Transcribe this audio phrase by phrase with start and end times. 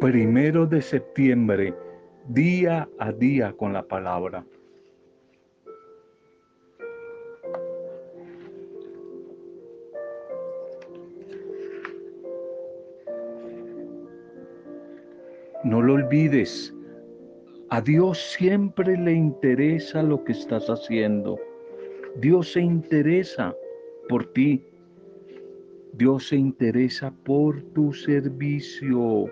[0.00, 1.74] primero de septiembre,
[2.28, 4.44] día a día con la palabra.
[15.64, 16.72] No lo olvides,
[17.70, 21.38] a Dios siempre le interesa lo que estás haciendo.
[22.16, 23.54] Dios se interesa
[24.08, 24.64] por ti.
[25.92, 29.28] Dios se interesa por tu servicio.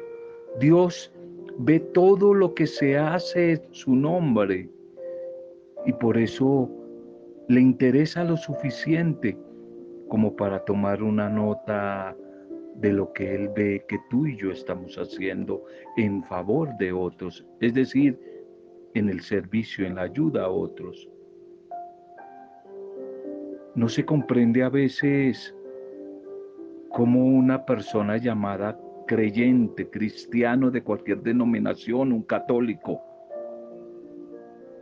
[0.59, 1.12] Dios
[1.59, 4.69] ve todo lo que se hace en su nombre
[5.84, 6.70] y por eso
[7.48, 9.37] le interesa lo suficiente
[10.09, 12.16] como para tomar una nota
[12.77, 15.65] de lo que Él ve que tú y yo estamos haciendo
[15.96, 18.18] en favor de otros, es decir,
[18.95, 21.09] en el servicio, en la ayuda a otros.
[23.74, 25.54] No se comprende a veces
[26.91, 33.01] cómo una persona llamada creyente, cristiano de cualquier denominación, un católico,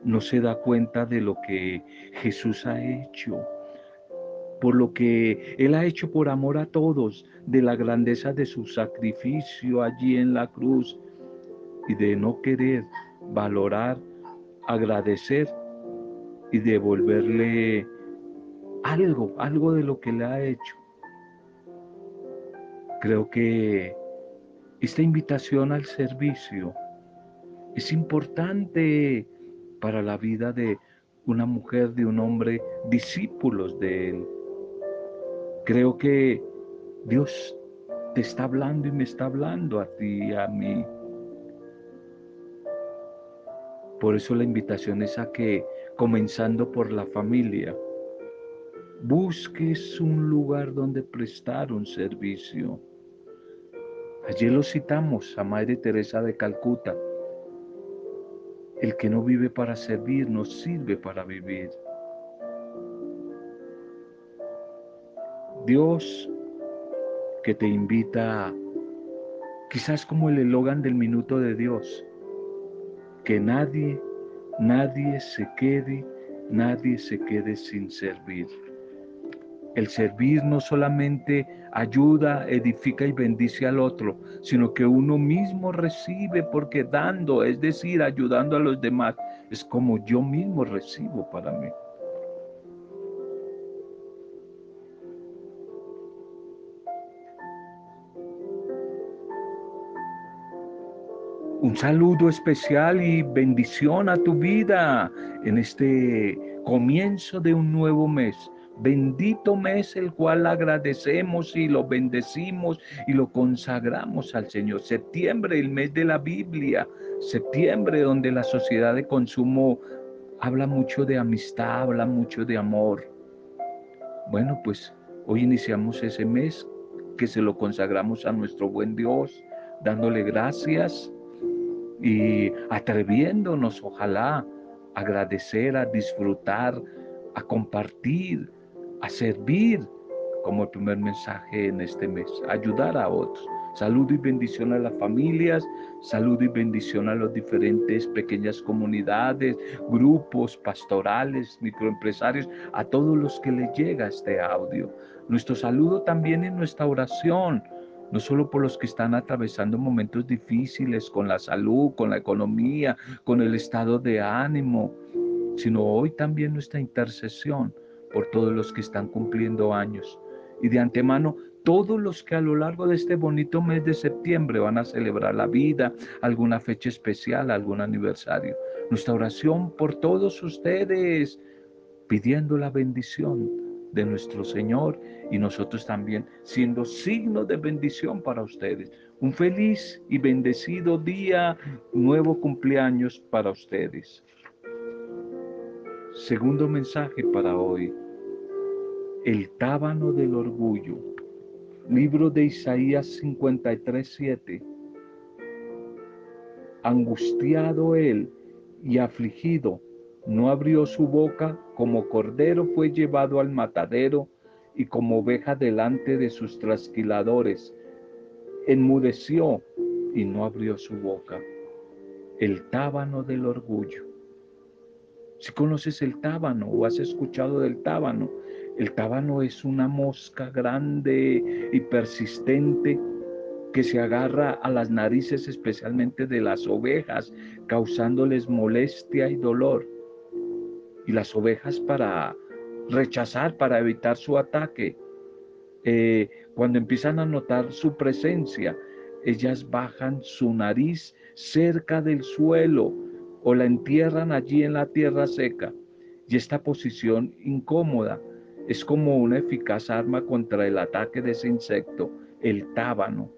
[0.03, 1.83] no se da cuenta de lo que
[2.15, 3.41] Jesús ha hecho,
[4.61, 8.65] por lo que Él ha hecho por amor a todos, de la grandeza de su
[8.67, 10.99] sacrificio allí en la cruz
[11.89, 12.85] y de no querer
[13.33, 13.99] valorar,
[14.67, 15.49] agradecer
[16.53, 17.87] y devolverle
[18.85, 20.77] algo, algo de lo que le ha hecho.
[23.01, 23.95] Creo que
[24.85, 26.75] esta invitación al servicio
[27.75, 29.27] es importante
[29.81, 30.79] para la vida de
[31.27, 34.27] una mujer, de un hombre, discípulos de Él.
[35.65, 36.43] Creo que
[37.07, 37.57] Dios
[38.15, 40.85] te está hablando y me está hablando a ti y a mí.
[44.01, 45.65] Por eso la invitación es a que,
[45.97, 47.75] comenzando por la familia,
[49.03, 52.79] busques un lugar donde prestar un servicio
[54.27, 56.97] Allí lo citamos a Madre Teresa de Calcuta.
[58.81, 61.71] El que no vive para servir no sirve para vivir.
[65.67, 66.31] Dios
[67.43, 68.51] que te invita,
[69.71, 72.07] quizás como el eslogan del minuto de Dios,
[73.25, 74.01] que nadie,
[74.59, 76.05] nadie se quede,
[76.49, 78.47] nadie se quede sin servir.
[79.75, 86.45] El servir no solamente ayuda, edifica y bendice al otro, sino que uno mismo recibe
[86.45, 89.17] porque dando, es decir, ayudando a los demás,
[89.51, 91.69] es como yo mismo recibo para mí.
[101.65, 105.11] Un saludo especial y bendición a tu vida
[105.45, 108.37] en este comienzo de un nuevo mes.
[108.79, 114.81] Bendito mes el cual agradecemos y lo bendecimos y lo consagramos al Señor.
[114.81, 116.89] Septiembre, el mes de la Biblia.
[117.21, 119.79] Septiembre, donde la sociedad de consumo
[120.41, 123.09] habla mucho de amistad, habla mucho de amor.
[124.31, 124.93] Bueno, pues
[125.27, 126.67] hoy iniciamos ese mes
[127.17, 129.43] que se lo consagramos a nuestro buen Dios,
[129.85, 131.13] dándole gracias
[132.03, 134.45] y atreviéndonos, ojalá,
[134.95, 136.81] a agradecer, a disfrutar,
[137.35, 138.51] a compartir,
[139.03, 139.81] a servir
[140.45, 143.47] como primer mensaje en este mes, ayudar a otros.
[143.75, 145.67] Salud y bendición a las familias,
[146.03, 149.57] salud y bendición a los diferentes pequeñas comunidades,
[149.89, 154.95] grupos pastorales, microempresarios, a todos los que les llega este audio.
[155.29, 157.63] Nuestro saludo también en nuestra oración,
[158.13, 162.97] no solo por los que están atravesando momentos difíciles con la salud, con la economía,
[163.25, 164.95] con el estado de ánimo,
[165.57, 167.75] sino hoy también nuestra intercesión
[168.15, 170.19] por todos los que están cumpliendo años.
[170.63, 174.61] Y de antemano, todos los que a lo largo de este bonito mes de septiembre
[174.61, 175.93] van a celebrar la vida,
[176.23, 178.55] alguna fecha especial, algún aniversario.
[178.91, 181.41] Nuestra oración por todos ustedes,
[182.09, 183.51] pidiendo la bendición
[183.93, 188.93] de nuestro Señor y nosotros también siendo signo de bendición para ustedes.
[189.21, 191.57] Un feliz y bendecido día,
[191.93, 194.23] nuevo cumpleaños para ustedes.
[196.13, 197.93] Segundo mensaje para hoy.
[199.25, 200.99] El tábano del orgullo.
[201.89, 204.63] Libro de Isaías 53, 7.
[206.83, 208.31] Angustiado él
[208.83, 209.81] y afligido,
[210.27, 214.29] no abrió su boca, como cordero fue llevado al matadero
[214.75, 217.75] y como oveja delante de sus trasquiladores.
[218.67, 219.63] Enmudeció
[220.15, 221.41] y no abrió su boca.
[222.41, 224.05] El tábano del orgullo.
[225.39, 228.31] Si conoces el tábano o has escuchado del tábano,
[228.79, 232.99] el tábano es una mosca grande y persistente
[233.73, 237.33] que se agarra a las narices especialmente de las ovejas,
[237.67, 239.87] causándoles molestia y dolor.
[241.07, 242.37] Y las ovejas para
[242.89, 244.97] rechazar, para evitar su ataque,
[245.85, 248.77] eh, cuando empiezan a notar su presencia,
[249.25, 252.93] ellas bajan su nariz cerca del suelo
[253.43, 255.73] o la entierran allí en la tierra seca.
[256.29, 258.21] Y esta posición incómoda
[258.69, 263.31] es como una eficaz arma contra el ataque de ese insecto, el tábano.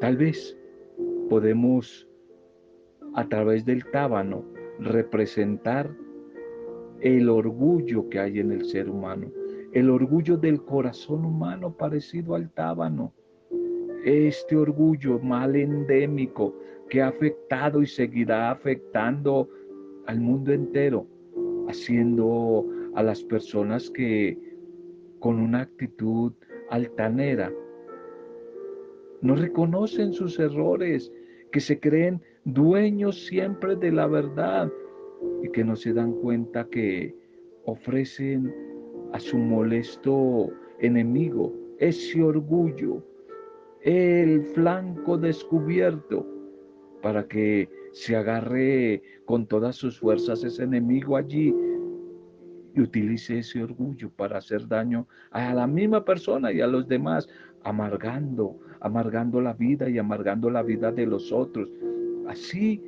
[0.00, 0.56] Tal vez
[1.28, 2.08] podemos
[3.14, 4.44] a través del tábano
[4.78, 5.90] representar
[7.00, 9.30] el orgullo que hay en el ser humano,
[9.72, 13.12] el orgullo del corazón humano parecido al tábano,
[14.04, 16.54] este orgullo mal endémico
[16.88, 19.48] que ha afectado y seguirá afectando
[20.06, 21.06] al mundo entero,
[21.68, 22.64] haciendo
[22.94, 24.38] a las personas que
[25.18, 26.32] con una actitud
[26.70, 27.52] altanera.
[29.20, 31.12] No reconocen sus errores,
[31.50, 34.70] que se creen dueños siempre de la verdad
[35.42, 37.14] y que no se dan cuenta que
[37.64, 38.54] ofrecen
[39.12, 43.02] a su molesto enemigo ese orgullo,
[43.82, 46.26] el flanco descubierto,
[47.02, 51.54] para que se agarre con todas sus fuerzas ese enemigo allí
[52.78, 57.28] y utilice ese orgullo para hacer daño a la misma persona y a los demás,
[57.64, 61.68] amargando, amargando la vida y amargando la vida de los otros.
[62.28, 62.80] Así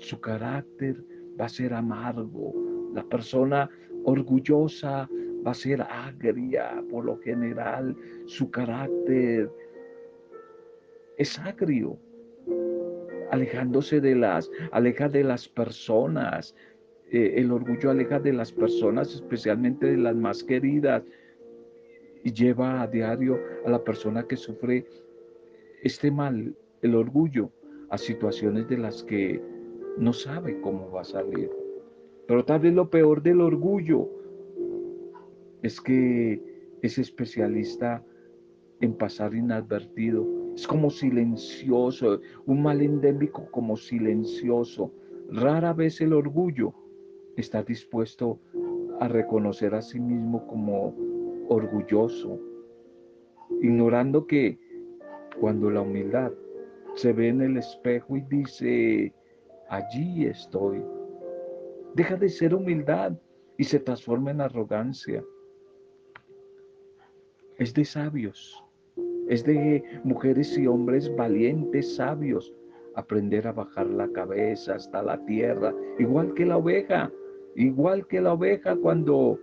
[0.00, 1.02] su carácter
[1.40, 2.52] va a ser amargo.
[2.94, 3.70] La persona
[4.04, 5.08] orgullosa
[5.46, 7.96] va a ser agria por lo general.
[8.26, 9.50] Su carácter
[11.16, 11.98] es agrio,
[13.30, 16.54] alejándose de las, aleja de las personas.
[17.10, 21.02] Eh, el orgullo aleja de las personas, especialmente de las más queridas,
[22.22, 24.86] y lleva a diario a la persona que sufre
[25.82, 27.50] este mal, el orgullo,
[27.90, 29.40] a situaciones de las que
[29.96, 31.50] no sabe cómo va a salir.
[32.26, 34.10] Pero tal vez lo peor del orgullo
[35.62, 36.42] es que
[36.82, 38.04] es especialista
[38.82, 40.26] en pasar inadvertido.
[40.54, 44.92] Es como silencioso, un mal endémico como silencioso.
[45.30, 46.74] Rara vez el orgullo
[47.40, 48.40] está dispuesto
[49.00, 50.94] a reconocer a sí mismo como
[51.48, 52.38] orgulloso,
[53.62, 54.58] ignorando que
[55.40, 56.32] cuando la humildad
[56.94, 59.14] se ve en el espejo y dice,
[59.68, 60.82] allí estoy.
[61.94, 63.12] Deja de ser humildad
[63.56, 65.24] y se transforma en arrogancia.
[67.58, 68.64] Es de sabios,
[69.28, 72.52] es de mujeres y hombres valientes, sabios,
[72.94, 77.12] aprender a bajar la cabeza hasta la tierra, igual que la oveja,
[77.64, 79.38] igual que la oveja cuando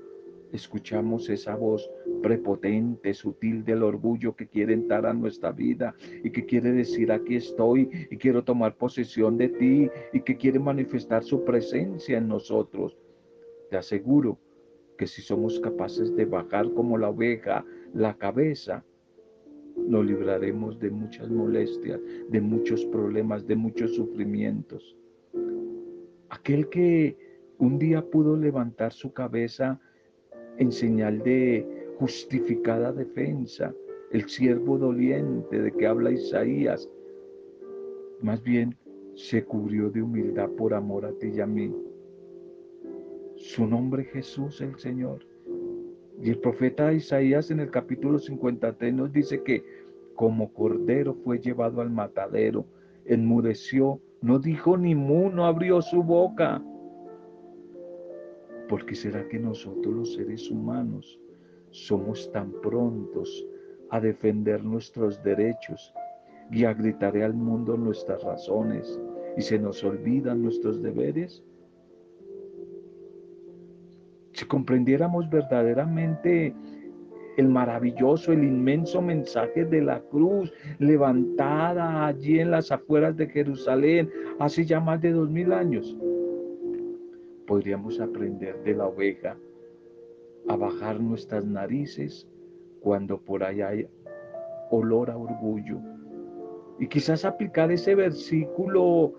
[0.52, 1.90] escuchamos esa voz
[2.24, 7.36] prepotente, sutil del orgullo que quiere entrar a nuestra vida y que quiere decir aquí
[7.36, 12.98] estoy y quiero tomar posesión de ti y que quiere manifestar su presencia en nosotros.
[13.70, 14.40] Te aseguro
[14.98, 18.84] que si somos capaces de bajar como la oveja la cabeza,
[19.76, 24.96] nos libraremos de muchas molestias, de muchos problemas, de muchos sufrimientos.
[26.30, 27.25] Aquel que
[27.60, 29.80] un día pudo levantar su cabeza
[30.58, 31.66] en señal de
[32.00, 33.74] justificada defensa,
[34.12, 36.90] el siervo doliente de que habla Isaías,
[38.22, 38.78] más bien
[39.16, 41.74] se cubrió de humildad por amor a ti y a mí.
[43.36, 45.26] Su nombre Jesús el Señor.
[46.22, 49.64] Y el profeta Isaías en el capítulo 53 nos dice que
[50.16, 52.66] como cordero fue llevado al matadero,
[53.06, 56.64] enmudeció, no dijo ni mu, no abrió su boca.
[58.70, 61.20] ¿Por qué será que nosotros los seres humanos
[61.70, 63.46] somos tan prontos
[63.92, 65.94] a defender nuestros derechos
[66.52, 69.00] y a gritar al mundo nuestras razones
[69.38, 71.44] y se nos olvidan nuestros deberes?
[74.34, 76.54] Si comprendiéramos verdaderamente
[77.38, 84.10] el maravilloso, el inmenso mensaje de la cruz levantada allí en las afueras de Jerusalén
[84.40, 85.96] hace ya más de dos mil años,
[87.46, 89.38] podríamos aprender de la oveja
[90.48, 92.28] a bajar nuestras narices
[92.80, 93.88] cuando por ahí hay
[94.70, 95.80] olor a orgullo.
[96.80, 99.14] Y quizás aplicar ese versículo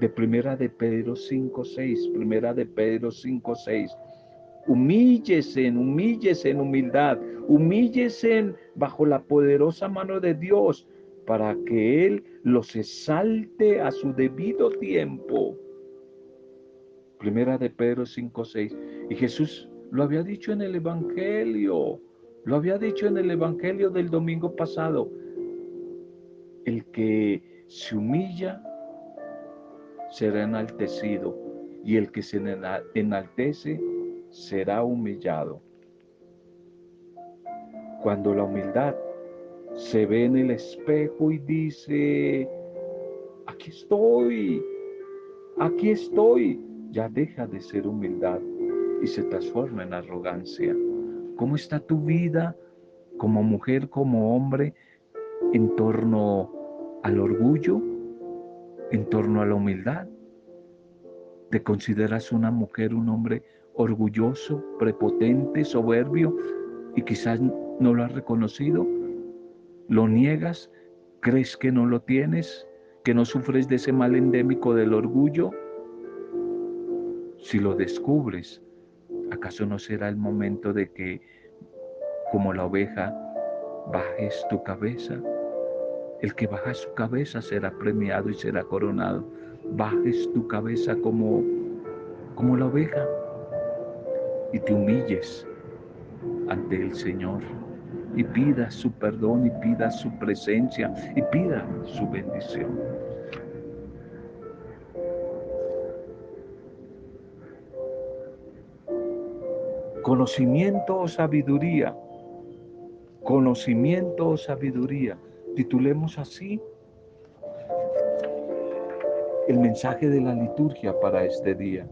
[0.00, 3.90] de primera de Pedro 5.6, primera de Pedro 5.6.
[4.66, 7.18] Humíllese, humíllese en humildad,
[7.48, 10.86] humíllese bajo la poderosa mano de Dios
[11.26, 15.56] para que Él los exalte a su debido tiempo.
[17.18, 18.76] Primera de Pedro 5.6.
[19.10, 22.00] Y Jesús lo había dicho en el Evangelio,
[22.44, 25.10] lo había dicho en el Evangelio del domingo pasado.
[26.64, 28.62] el que se humilla
[30.10, 31.34] será enaltecido
[31.82, 32.42] y el que se
[32.94, 33.80] enaltece
[34.30, 35.62] será humillado.
[38.02, 38.94] Cuando la humildad
[39.74, 42.48] se ve en el espejo y dice,
[43.46, 44.62] aquí estoy,
[45.58, 48.40] aquí estoy, ya deja de ser humildad
[49.02, 50.74] y se transforma en arrogancia.
[51.36, 52.56] ¿Cómo está tu vida
[53.18, 54.74] como mujer, como hombre,
[55.52, 56.52] en torno
[57.02, 57.80] al orgullo,
[58.90, 60.08] en torno a la humildad?
[61.50, 63.42] ¿Te consideras una mujer, un hombre
[63.74, 66.36] orgulloso, prepotente, soberbio
[66.96, 68.86] y quizás no lo has reconocido?
[69.88, 70.70] ¿Lo niegas?
[71.20, 72.66] ¿Crees que no lo tienes?
[73.04, 75.50] ¿Que no sufres de ese mal endémico del orgullo?
[77.48, 78.60] Si lo descubres,
[79.30, 81.22] ¿acaso no será el momento de que,
[82.30, 83.10] como la oveja,
[83.90, 85.18] bajes tu cabeza?
[86.20, 89.26] El que baja su cabeza será premiado y será coronado.
[89.64, 91.42] Bajes tu cabeza como,
[92.34, 93.08] como la oveja
[94.52, 95.46] y te humilles
[96.50, 97.40] ante el Señor
[98.14, 102.78] y pida su perdón y pida su presencia y pida su bendición.
[110.08, 111.94] Conocimiento o sabiduría.
[113.22, 115.18] Conocimiento o sabiduría.
[115.54, 116.58] Titulemos así
[119.48, 121.86] el mensaje de la liturgia para este día.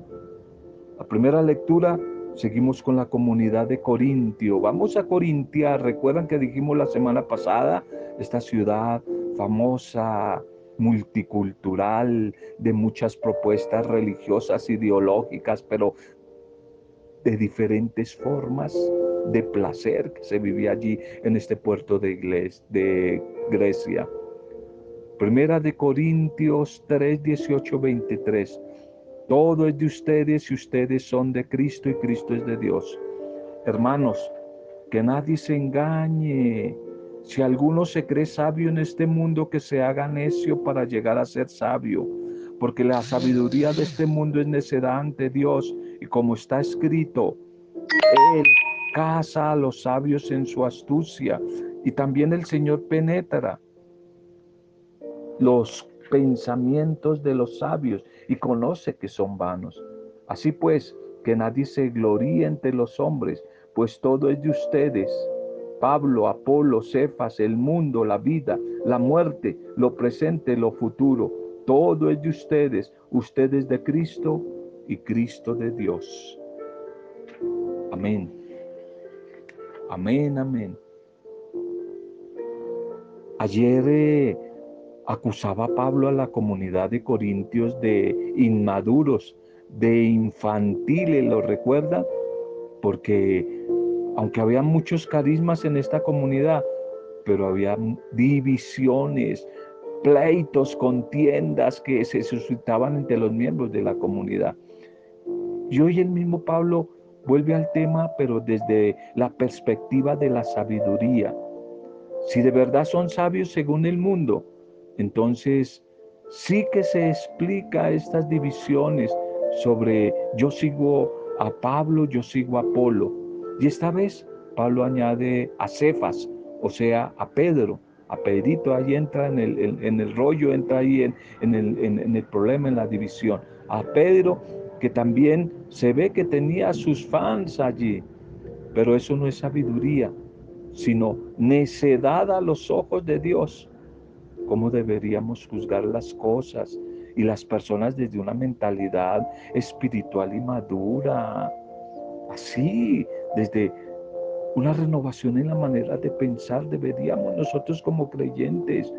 [0.99, 2.00] La primera lectura
[2.37, 4.61] Seguimos con la comunidad de Corintio.
[4.61, 5.78] Vamos a Corintia.
[5.78, 7.82] Recuerdan que dijimos la semana pasada,
[8.18, 9.02] esta ciudad
[9.38, 10.42] famosa,
[10.76, 15.94] multicultural, de muchas propuestas religiosas, ideológicas, pero
[17.26, 18.73] de diferentes formas
[19.33, 22.14] de placer que se vivía allí en este puerto de,
[22.68, 24.09] de Grecia.
[25.18, 28.61] Primera de Corintios 3, 18, 23.
[29.28, 32.97] Todo es de ustedes y ustedes son de Cristo y Cristo es de Dios.
[33.66, 34.30] Hermanos,
[34.92, 36.76] que nadie se engañe.
[37.23, 41.25] Si alguno se cree sabio en este mundo, que se haga necio para llegar a
[41.25, 42.06] ser sabio,
[42.61, 47.36] porque la sabiduría de este mundo es necedad ante Dios, y como está escrito,
[48.34, 48.44] Él
[48.94, 51.40] caza a los sabios en su astucia,
[51.84, 53.60] y también el Señor penetra
[55.38, 59.82] los pensamientos de los sabios y conoce que son vanos.
[60.26, 65.10] Así pues, que nadie se gloríe entre los hombres, pues todo es de ustedes.
[65.80, 71.30] Pablo, Apolo, Cefas, el mundo, la vida, la muerte, lo presente, lo futuro,
[71.66, 74.42] todo es de ustedes, ustedes de Cristo
[74.88, 76.38] y Cristo de Dios.
[77.92, 78.32] Amén.
[79.90, 80.76] Amén, amén.
[83.38, 84.38] Ayer eh,
[85.06, 89.36] acusaba Pablo a la comunidad de Corintios de inmaduros,
[89.68, 92.04] de infantiles, ¿lo recuerdan?
[92.82, 93.46] Porque
[94.16, 96.64] aunque había muchos carismas en esta comunidad,
[97.24, 97.76] pero había
[98.12, 99.46] divisiones,
[100.02, 104.56] pleitos, contiendas que se suscitaban entre los miembros de la comunidad.
[105.70, 106.88] Y hoy el mismo Pablo
[107.26, 111.35] vuelve al tema, pero desde la perspectiva de la sabiduría.
[112.28, 114.44] Si de verdad son sabios según el mundo,
[114.99, 115.82] entonces,
[116.30, 119.14] sí que se explica estas divisiones
[119.62, 123.12] sobre yo sigo a Pablo, yo sigo a Apolo.
[123.61, 126.28] Y esta vez Pablo añade a Cefas,
[126.62, 131.02] o sea, a Pedro, a Pedrito, ahí entra en el, en, el rollo, entra ahí
[131.02, 131.14] en,
[131.54, 133.40] el, en el problema, en la división.
[133.68, 134.40] A Pedro,
[134.80, 138.02] que también se ve que tenía sus fans allí,
[138.75, 140.12] pero eso no es sabiduría,
[140.73, 143.68] sino necedad a los ojos de Dios
[144.47, 146.78] cómo deberíamos juzgar las cosas
[147.16, 151.52] y las personas desde una mentalidad espiritual y madura.
[152.30, 153.06] Así,
[153.37, 153.73] desde
[154.54, 158.92] una renovación en la manera de pensar, deberíamos nosotros como creyentes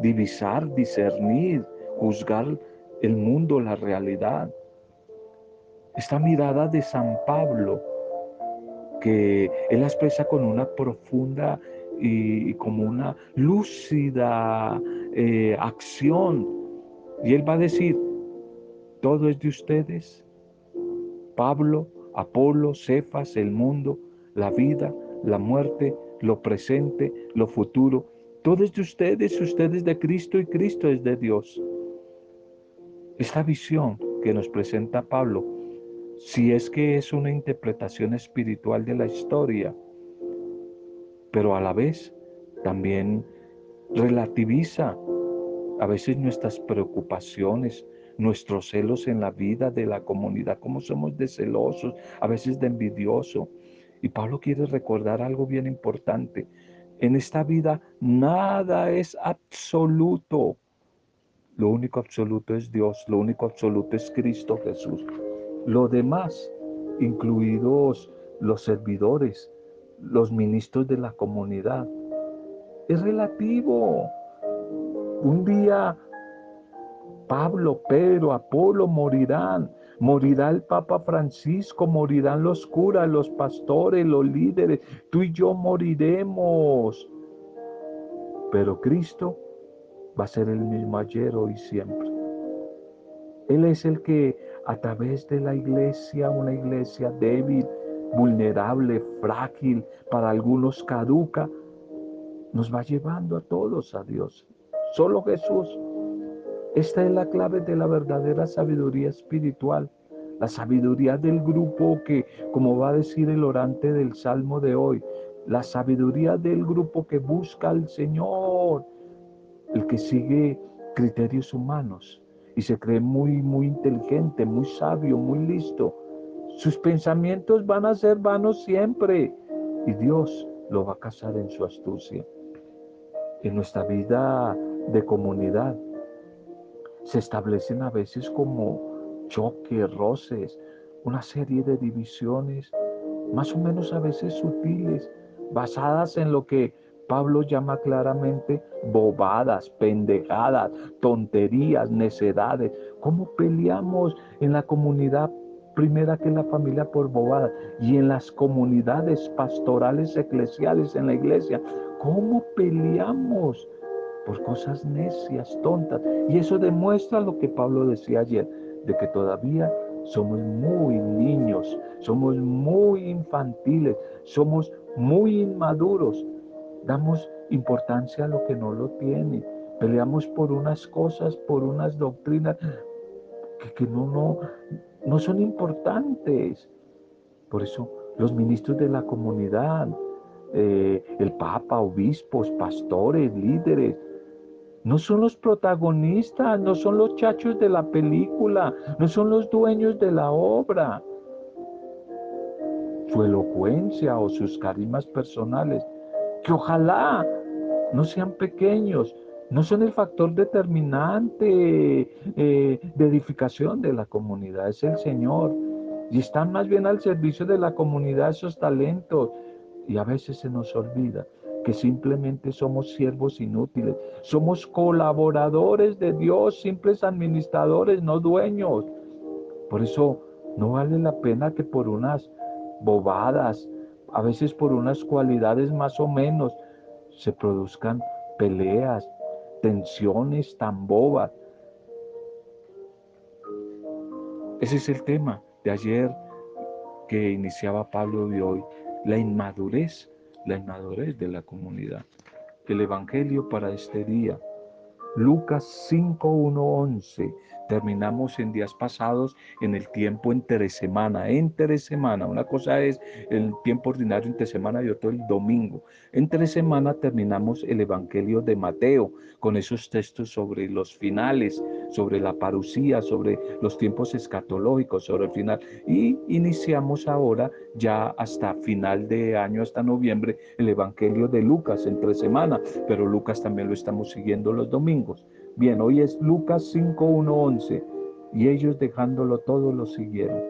[0.00, 1.64] divisar, discernir,
[1.98, 2.58] juzgar
[3.02, 4.50] el mundo, la realidad.
[5.96, 7.82] Esta mirada de San Pablo,
[9.00, 11.58] que él expresa con una profunda
[12.00, 14.80] y, como una lúcida
[15.14, 16.46] eh, acción.
[17.24, 17.98] Y él va a decir,
[19.00, 20.24] todo es de ustedes.
[21.34, 23.98] Pablo, Apolo, Cefas, el mundo,
[24.34, 24.92] la vida,
[25.24, 28.06] la muerte, lo presente, lo futuro.
[28.42, 31.60] Todo es de ustedes, ustedes de Cristo y Cristo es de Dios.
[33.18, 35.42] Esta visión que nos presenta Pablo,
[36.18, 39.74] si es que es una interpretación espiritual de la historia,
[41.32, 42.12] pero a la vez
[42.62, 43.24] también
[43.94, 44.94] relativiza
[45.80, 47.86] a veces nuestras preocupaciones,
[48.18, 52.66] nuestros celos en la vida de la comunidad, cómo somos de celosos, a veces de
[52.66, 53.48] envidioso.
[54.02, 56.46] Y Pablo quiere recordar algo bien importante.
[57.00, 60.58] En esta vida nada es absoluto.
[61.56, 65.04] Lo único absoluto es Dios, lo único absoluto es Cristo Jesús.
[65.64, 66.52] Lo demás,
[67.00, 68.10] incluidos
[68.40, 69.50] los servidores,
[69.98, 71.88] los ministros de la comunidad,
[72.88, 74.06] es relativo.
[75.22, 75.96] Un día
[77.26, 79.70] Pablo, Pedro, Apolo morirán.
[79.98, 84.80] Morirá el Papa Francisco, morirán los curas, los pastores, los líderes.
[85.10, 87.08] Tú y yo moriremos.
[88.52, 89.38] Pero Cristo
[90.18, 92.08] va a ser el mismo ayer, hoy siempre.
[93.48, 97.66] Él es el que a través de la iglesia, una iglesia débil,
[98.14, 101.48] vulnerable, frágil, para algunos caduca,
[102.52, 104.46] nos va llevando a todos a Dios.
[104.92, 105.78] Solo Jesús.
[106.74, 109.90] Esta es la clave de la verdadera sabiduría espiritual.
[110.40, 115.02] La sabiduría del grupo que, como va a decir el orante del Salmo de hoy,
[115.46, 118.55] la sabiduría del grupo que busca al Señor,
[119.76, 120.58] el que sigue
[120.94, 122.22] criterios humanos
[122.56, 125.94] y se cree muy, muy inteligente, muy sabio, muy listo.
[126.56, 129.34] Sus pensamientos van a ser vanos siempre
[129.86, 132.24] y Dios lo va a casar en su astucia.
[133.42, 134.56] En nuestra vida
[134.88, 135.76] de comunidad
[137.04, 140.58] se establecen a veces como choques, roces,
[141.04, 142.72] una serie de divisiones,
[143.34, 145.10] más o menos a veces sutiles,
[145.52, 146.72] basadas en lo que
[147.08, 150.70] Pablo llama claramente bobadas, pendejadas,
[151.00, 152.72] tonterías, necedades.
[153.00, 155.30] ¿Cómo peleamos en la comunidad
[155.74, 161.60] primera que la familia por bobadas y en las comunidades pastorales eclesiales en la iglesia?
[162.00, 163.68] ¿Cómo peleamos
[164.26, 166.00] por cosas necias, tontas?
[166.28, 168.48] Y eso demuestra lo que Pablo decía ayer,
[168.84, 169.72] de que todavía
[170.04, 176.24] somos muy niños, somos muy infantiles, somos muy inmaduros
[176.86, 179.44] damos importancia a lo que no lo tiene.
[179.80, 182.56] Peleamos por unas cosas, por unas doctrinas
[183.76, 184.40] que, no, no,
[185.04, 186.68] no son importantes.
[187.50, 189.88] Por eso los ministros de la comunidad,
[190.54, 193.96] eh, el Papa, obispos, pastores, líderes,
[194.84, 199.98] no son los protagonistas, no son los chachos de la película, no son los dueños
[199.98, 201.02] de la obra.
[203.08, 205.84] Su elocuencia o sus carismas personales
[206.46, 207.26] que ojalá
[207.92, 209.16] no sean pequeños,
[209.50, 215.52] no son el factor determinante eh, de edificación de la comunidad, es el Señor.
[216.08, 219.30] Y están más bien al servicio de la comunidad esos talentos.
[219.88, 221.26] Y a veces se nos olvida
[221.64, 228.84] que simplemente somos siervos inútiles, somos colaboradores de Dios, simples administradores, no dueños.
[229.68, 230.20] Por eso
[230.56, 232.30] no vale la pena que por unas
[232.82, 233.68] bobadas,
[234.16, 236.56] a veces por unas cualidades más o menos,
[237.10, 238.02] se produzcan
[238.38, 239.06] peleas,
[239.60, 241.30] tensiones tan bobas.
[244.62, 246.16] Ese es el tema de ayer
[247.08, 248.64] que iniciaba Pablo de hoy,
[249.04, 250.10] la inmadurez,
[250.46, 252.02] la inmadurez de la comunidad.
[252.68, 254.40] El Evangelio para este día,
[255.16, 257.34] Lucas 5, 11
[257.68, 262.26] Terminamos en días pasados en el tiempo entre semana, entre semana.
[262.26, 263.00] Una cosa es
[263.30, 265.82] el tiempo ordinario entre semana y otro el domingo.
[266.12, 271.62] Entre semana terminamos el Evangelio de Mateo con esos textos sobre los finales,
[271.96, 275.58] sobre la parucía, sobre los tiempos escatológicos, sobre el final.
[275.86, 282.14] Y iniciamos ahora ya hasta final de año, hasta noviembre, el Evangelio de Lucas entre
[282.14, 285.24] semana, pero Lucas también lo estamos siguiendo los domingos.
[285.56, 287.82] Bien, hoy es Lucas 5, 11.
[288.34, 290.42] Y ellos dejándolo todo lo siguieron.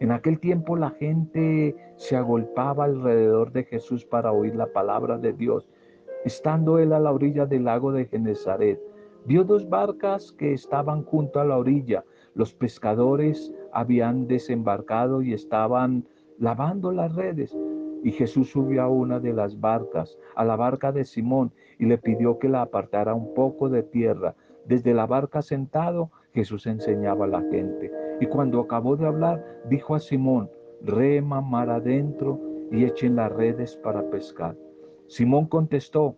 [0.00, 5.32] En aquel tiempo la gente se agolpaba alrededor de Jesús para oír la palabra de
[5.32, 5.68] Dios.
[6.24, 8.80] Estando él a la orilla del lago de Genezaret,
[9.24, 12.04] vio dos barcas que estaban junto a la orilla.
[12.34, 16.04] Los pescadores habían desembarcado y estaban
[16.38, 17.56] lavando las redes.
[18.02, 21.98] Y Jesús subió a una de las barcas, a la barca de Simón, y le
[21.98, 24.34] pidió que la apartara un poco de tierra.
[24.66, 27.92] Desde la barca sentado, Jesús enseñaba a la gente.
[28.20, 30.50] Y cuando acabó de hablar, dijo a Simón,
[30.82, 34.56] rema mar adentro y echen las redes para pescar.
[35.06, 36.16] Simón contestó,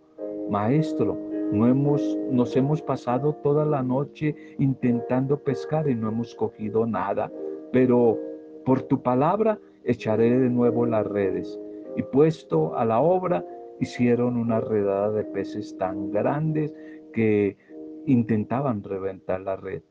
[0.48, 1.18] Maestro,
[1.54, 7.30] no hemos, nos hemos pasado toda la noche intentando pescar y no hemos cogido nada,
[7.72, 8.18] pero
[8.64, 11.58] por tu palabra echaré de nuevo las redes
[11.96, 13.44] y puesto a la obra,
[13.80, 16.74] hicieron una redada de peces tan grandes
[17.12, 17.56] que
[18.06, 19.82] intentaban reventar la red.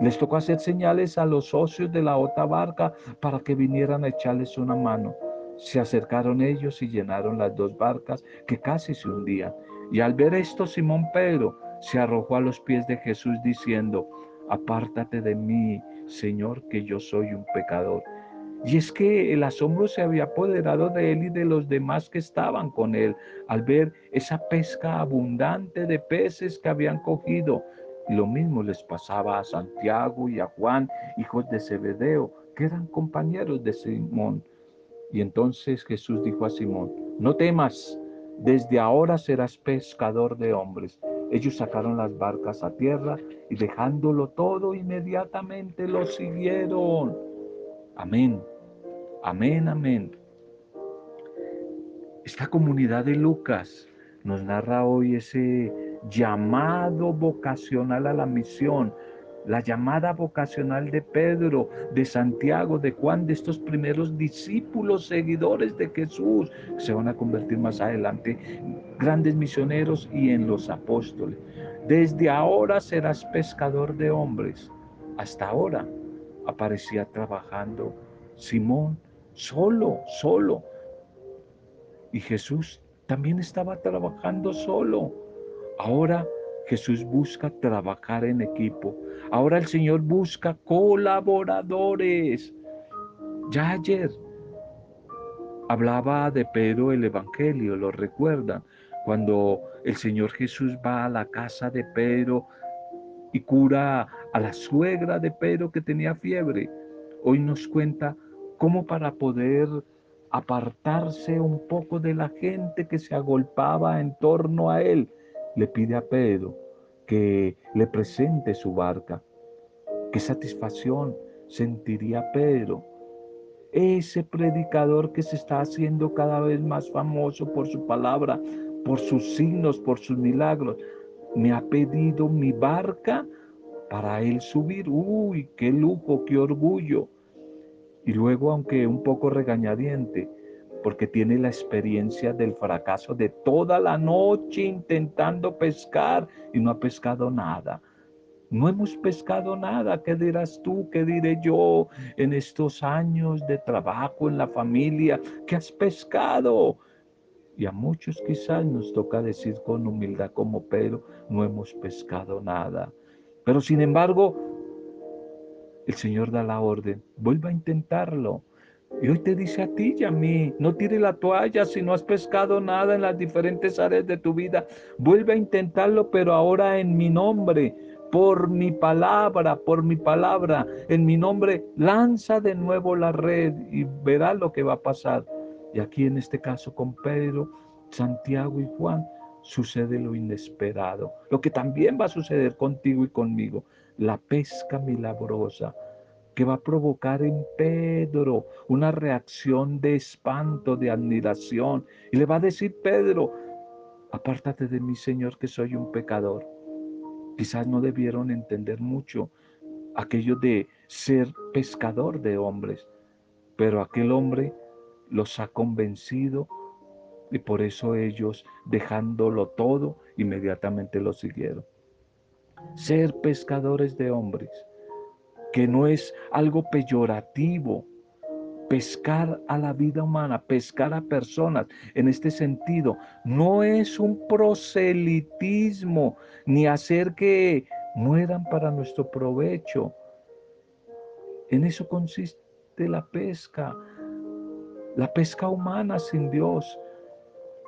[0.00, 4.08] Les tocó hacer señales a los socios de la otra barca para que vinieran a
[4.08, 5.14] echarles una mano.
[5.58, 9.52] Se acercaron ellos y llenaron las dos barcas que casi se hundían.
[9.92, 14.08] Y al ver esto, Simón Pedro se arrojó a los pies de Jesús diciendo,
[14.48, 18.02] apártate de mí, Señor, que yo soy un pecador.
[18.64, 22.18] Y es que el asombro se había apoderado de él y de los demás que
[22.18, 23.16] estaban con él
[23.48, 27.64] al ver esa pesca abundante de peces que habían cogido.
[28.08, 32.86] Y lo mismo les pasaba a Santiago y a Juan, hijos de Zebedeo, que eran
[32.88, 34.44] compañeros de Simón.
[35.12, 37.99] Y entonces Jesús dijo a Simón, no temas,
[38.40, 40.98] desde ahora serás pescador de hombres.
[41.30, 43.16] Ellos sacaron las barcas a tierra
[43.50, 47.16] y dejándolo todo inmediatamente lo siguieron.
[47.96, 48.42] Amén,
[49.22, 50.16] amén, amén.
[52.24, 53.86] Esta comunidad de Lucas
[54.24, 55.72] nos narra hoy ese
[56.08, 58.94] llamado vocacional a la misión,
[59.50, 65.88] la llamada vocacional de Pedro, de Santiago, de Juan, de estos primeros discípulos, seguidores de
[65.88, 68.38] Jesús, se van a convertir más adelante
[69.00, 71.36] grandes misioneros y en los apóstoles.
[71.88, 74.70] Desde ahora serás pescador de hombres.
[75.18, 75.84] Hasta ahora
[76.46, 77.92] aparecía trabajando
[78.36, 78.96] Simón
[79.32, 80.62] solo, solo.
[82.12, 85.12] Y Jesús también estaba trabajando solo.
[85.80, 86.24] Ahora
[86.70, 88.96] Jesús busca trabajar en equipo.
[89.32, 92.54] Ahora el Señor busca colaboradores.
[93.50, 94.08] Ya ayer
[95.68, 98.62] hablaba de Pedro el Evangelio, lo recuerdan,
[99.04, 102.46] cuando el Señor Jesús va a la casa de Pedro
[103.32, 106.70] y cura a la suegra de Pedro que tenía fiebre.
[107.24, 108.14] Hoy nos cuenta
[108.58, 109.68] cómo para poder
[110.30, 115.08] apartarse un poco de la gente que se agolpaba en torno a él,
[115.56, 116.56] le pide a Pedro
[117.06, 119.22] que le presente su barca.
[120.12, 121.16] Qué satisfacción
[121.48, 122.84] sentiría Pedro,
[123.72, 128.40] ese predicador que se está haciendo cada vez más famoso por su palabra,
[128.84, 130.76] por sus signos, por sus milagros.
[131.36, 133.26] Me ha pedido mi barca
[133.88, 134.88] para él subir.
[134.88, 137.08] Uy, qué lujo, qué orgullo.
[138.04, 140.28] Y luego, aunque un poco regañadiente,
[140.82, 146.78] porque tiene la experiencia del fracaso de toda la noche intentando pescar y no ha
[146.78, 147.80] pescado nada.
[148.50, 150.02] No hemos pescado nada.
[150.02, 150.90] ¿Qué dirás tú?
[150.90, 155.20] ¿Qué diré yo en estos años de trabajo en la familia?
[155.46, 156.78] ¿Qué has pescado?
[157.56, 162.92] Y a muchos quizás nos toca decir con humildad como Pedro, no hemos pescado nada.
[163.44, 164.36] Pero sin embargo,
[165.86, 168.42] el Señor da la orden, vuelva a intentarlo.
[168.90, 172.02] Hoy te dice a ti y a mí, no tire la toalla si no has
[172.02, 174.66] pescado nada en las diferentes áreas de tu vida.
[174.98, 177.74] Vuelve a intentarlo, pero ahora en mi nombre,
[178.10, 183.84] por mi palabra, por mi palabra, en mi nombre, lanza de nuevo la red y
[184.02, 185.24] verás lo que va a pasar.
[185.72, 187.48] Y aquí en este caso con Pedro,
[187.90, 189.06] Santiago y Juan,
[189.42, 193.64] sucede lo inesperado, lo que también va a suceder contigo y conmigo,
[193.96, 195.74] la pesca milagrosa
[196.34, 201.84] que va a provocar en Pedro una reacción de espanto, de admiración.
[202.12, 203.32] Y le va a decir, Pedro,
[204.12, 206.46] apártate de mí, Señor, que soy un pecador.
[207.36, 209.30] Quizás no debieron entender mucho
[209.96, 212.86] aquello de ser pescador de hombres,
[213.56, 214.54] pero aquel hombre
[215.08, 216.48] los ha convencido
[217.32, 221.64] y por eso ellos, dejándolo todo, inmediatamente lo siguieron.
[222.76, 224.50] Ser pescadores de hombres
[225.52, 227.84] que no es algo peyorativo.
[228.68, 236.16] Pescar a la vida humana, pescar a personas en este sentido, no es un proselitismo
[236.46, 237.64] ni hacer que
[237.96, 239.92] mueran para nuestro provecho.
[241.50, 242.38] En eso consiste
[242.78, 243.74] la pesca,
[244.96, 246.78] la pesca humana sin Dios,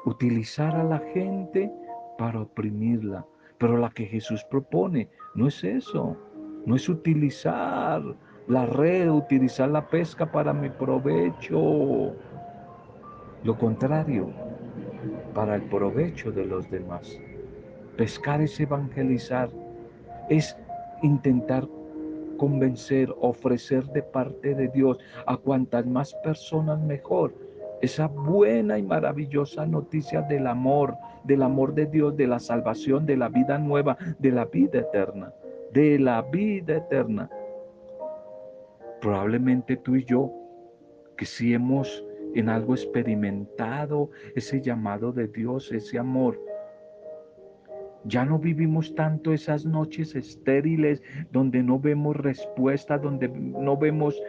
[0.05, 1.68] utilizar a la gente
[2.16, 3.27] para oprimirla.
[3.59, 6.16] Pero la que Jesús propone no es eso.
[6.64, 8.03] No es utilizar
[8.46, 12.12] la red, utilizar la pesca para mi provecho.
[13.42, 14.31] Lo contrario,
[15.35, 17.18] para el provecho de los demás.
[17.96, 19.51] Pescar es evangelizar,
[20.29, 20.57] es
[21.03, 21.66] intentar
[22.37, 27.35] convencer, ofrecer de parte de Dios a cuantas más personas mejor
[27.81, 30.94] esa buena y maravillosa noticia del amor,
[31.25, 35.33] del amor de Dios, de la salvación, de la vida nueva, de la vida eterna
[35.73, 37.31] de la vida eterna.
[39.01, 40.31] Probablemente tú y yo,
[41.17, 42.05] que si hemos
[42.35, 46.41] en algo experimentado, ese llamado de Dios, ese amor.
[48.05, 54.21] Ya no vivimos tanto esas noches estériles donde no vemos respuesta, donde no vemos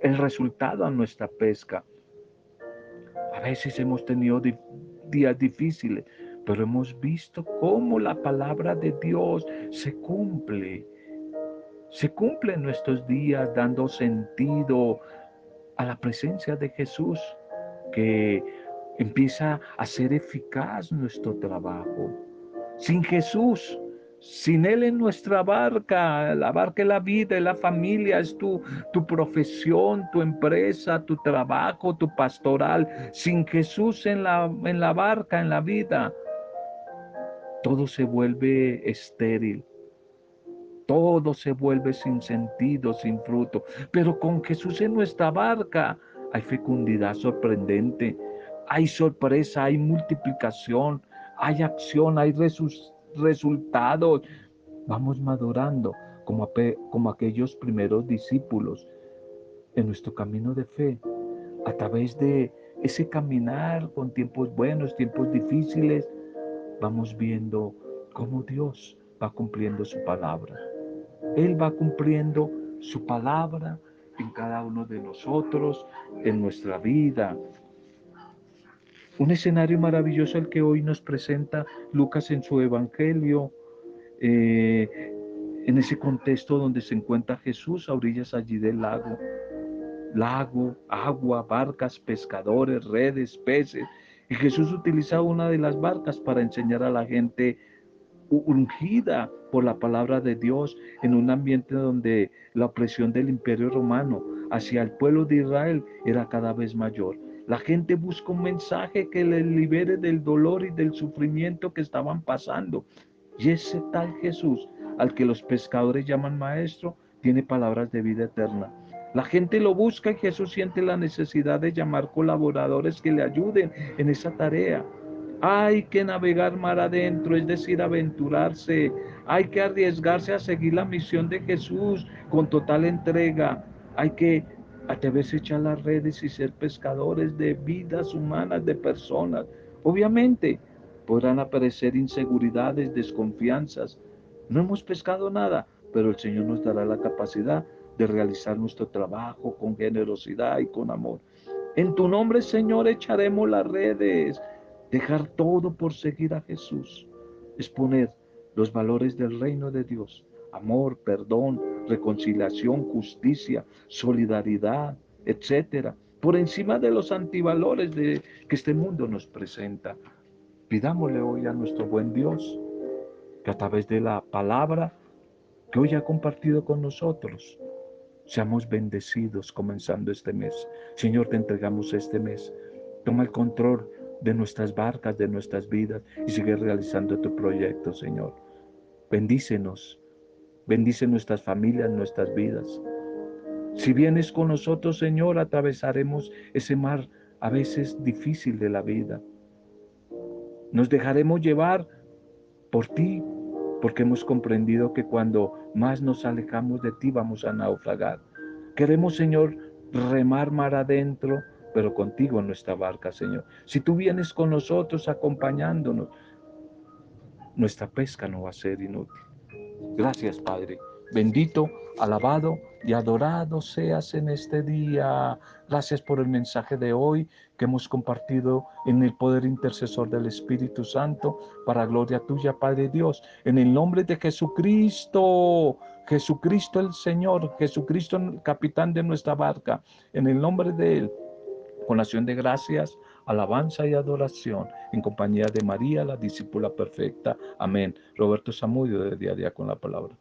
[0.00, 1.84] el resultado a nuestra pesca.
[3.34, 4.42] A veces hemos tenido
[5.10, 6.04] días difíciles,
[6.50, 10.84] pero hemos visto cómo la palabra de Dios se cumple.
[11.90, 14.98] Se cumple en nuestros días dando sentido
[15.76, 17.20] a la presencia de Jesús,
[17.92, 18.42] que
[18.98, 22.10] empieza a ser eficaz nuestro trabajo.
[22.78, 23.78] Sin Jesús,
[24.18, 28.60] sin Él en nuestra barca, la barca es la vida, es la familia, es tu,
[28.92, 32.88] tu profesión, tu empresa, tu trabajo, tu pastoral.
[33.12, 36.12] Sin Jesús en la, en la barca, en la vida,
[37.62, 39.64] todo se vuelve estéril.
[40.86, 43.64] Todo se vuelve sin sentido, sin fruto.
[43.92, 45.96] Pero con Jesús en nuestra barca
[46.32, 48.16] hay fecundidad sorprendente,
[48.68, 51.02] hay sorpresa, hay multiplicación,
[51.38, 52.34] hay acción, hay
[53.14, 54.22] resultados.
[54.86, 55.92] Vamos madurando
[56.24, 58.86] como, aquellos primeros discípulos
[59.74, 60.98] en nuestro camino de fe,
[61.66, 66.08] a través de ese caminar con tiempos buenos, tiempos difíciles,
[66.80, 67.74] vamos viendo
[68.12, 70.56] cómo Dios va cumpliendo su palabra.
[71.36, 73.78] Él va cumpliendo su palabra
[74.18, 75.86] en cada uno de nosotros,
[76.24, 77.36] en nuestra vida.
[79.18, 83.52] Un escenario maravilloso el que hoy nos presenta Lucas en su Evangelio,
[84.20, 84.88] eh,
[85.66, 89.18] en ese contexto donde se encuentra Jesús a orillas allí del lago.
[90.14, 93.84] Lago, agua, barcas, pescadores, redes, peces.
[94.30, 97.58] Y Jesús utiliza una de las barcas para enseñar a la gente
[98.30, 104.22] ungida por la palabra de Dios en un ambiente donde la opresión del imperio romano
[104.52, 107.18] hacia el pueblo de Israel era cada vez mayor.
[107.48, 112.22] La gente busca un mensaje que les libere del dolor y del sufrimiento que estaban
[112.22, 112.84] pasando.
[113.36, 118.72] Y ese tal Jesús, al que los pescadores llaman maestro, tiene palabras de vida eterna.
[119.12, 123.72] La gente lo busca y Jesús siente la necesidad de llamar colaboradores que le ayuden
[123.98, 124.84] en esa tarea.
[125.40, 128.92] Hay que navegar mar adentro, es decir, aventurarse.
[129.26, 133.64] Hay que arriesgarse a seguir la misión de Jesús con total entrega.
[133.96, 134.44] Hay que
[134.86, 139.46] atreverse a echar las redes y ser pescadores de vidas humanas, de personas.
[139.82, 140.60] Obviamente
[141.06, 143.98] podrán aparecer inseguridades, desconfianzas.
[144.48, 147.64] No hemos pescado nada, pero el Señor nos dará la capacidad
[148.00, 151.20] de realizar nuestro trabajo con generosidad y con amor.
[151.76, 154.40] En tu nombre, Señor, echaremos las redes
[154.90, 157.06] Dejar todo por seguir a Jesús.
[157.58, 158.12] Exponer
[158.56, 160.24] los valores del reino de Dios.
[160.52, 169.06] Amor, perdón, reconciliación, justicia, solidaridad, etcétera, por encima de los antivalores de, que este mundo
[169.06, 169.96] nos presenta.
[170.66, 172.58] Pidámosle hoy a nuestro buen Dios
[173.44, 174.92] que a través de la palabra
[175.70, 177.60] que hoy ha compartido con nosotros,
[178.30, 180.54] seamos bendecidos comenzando este mes.
[180.94, 182.52] Señor, te entregamos este mes.
[183.04, 183.90] Toma el control
[184.20, 188.32] de nuestras barcas, de nuestras vidas y sigue realizando tu proyecto, Señor.
[189.10, 189.98] Bendícenos,
[190.68, 192.80] bendice nuestras familias, nuestras vidas.
[193.74, 197.08] Si vienes con nosotros, Señor, atravesaremos ese mar
[197.40, 199.20] a veces difícil de la vida.
[200.70, 201.88] Nos dejaremos llevar
[202.70, 203.24] por ti,
[203.80, 208.20] porque hemos comprendido que cuando más nos alejamos de ti vamos a naufragar.
[208.76, 209.56] Queremos, Señor,
[209.92, 211.40] remar mar adentro
[211.72, 213.44] pero contigo en nuestra barca, Señor.
[213.64, 216.08] Si tú vienes con nosotros acompañándonos,
[217.56, 219.20] nuestra pesca no va a ser inútil.
[219.96, 220.78] Gracias, Padre.
[221.12, 221.68] Bendito,
[221.98, 225.38] alabado y adorado seas en este día.
[225.68, 230.84] Gracias por el mensaje de hoy que hemos compartido en el poder intercesor del Espíritu
[230.84, 233.22] Santo para gloria tuya, Padre Dios.
[233.44, 239.82] En el nombre de Jesucristo, Jesucristo el Señor, Jesucristo el capitán de nuestra barca.
[240.12, 241.12] En el nombre de Él
[241.88, 242.96] con acción de gracias,
[243.26, 247.36] alabanza y adoración, en compañía de María, la discípula perfecta.
[247.58, 247.96] Amén.
[248.16, 250.16] Roberto Samudio de día a día con la palabra.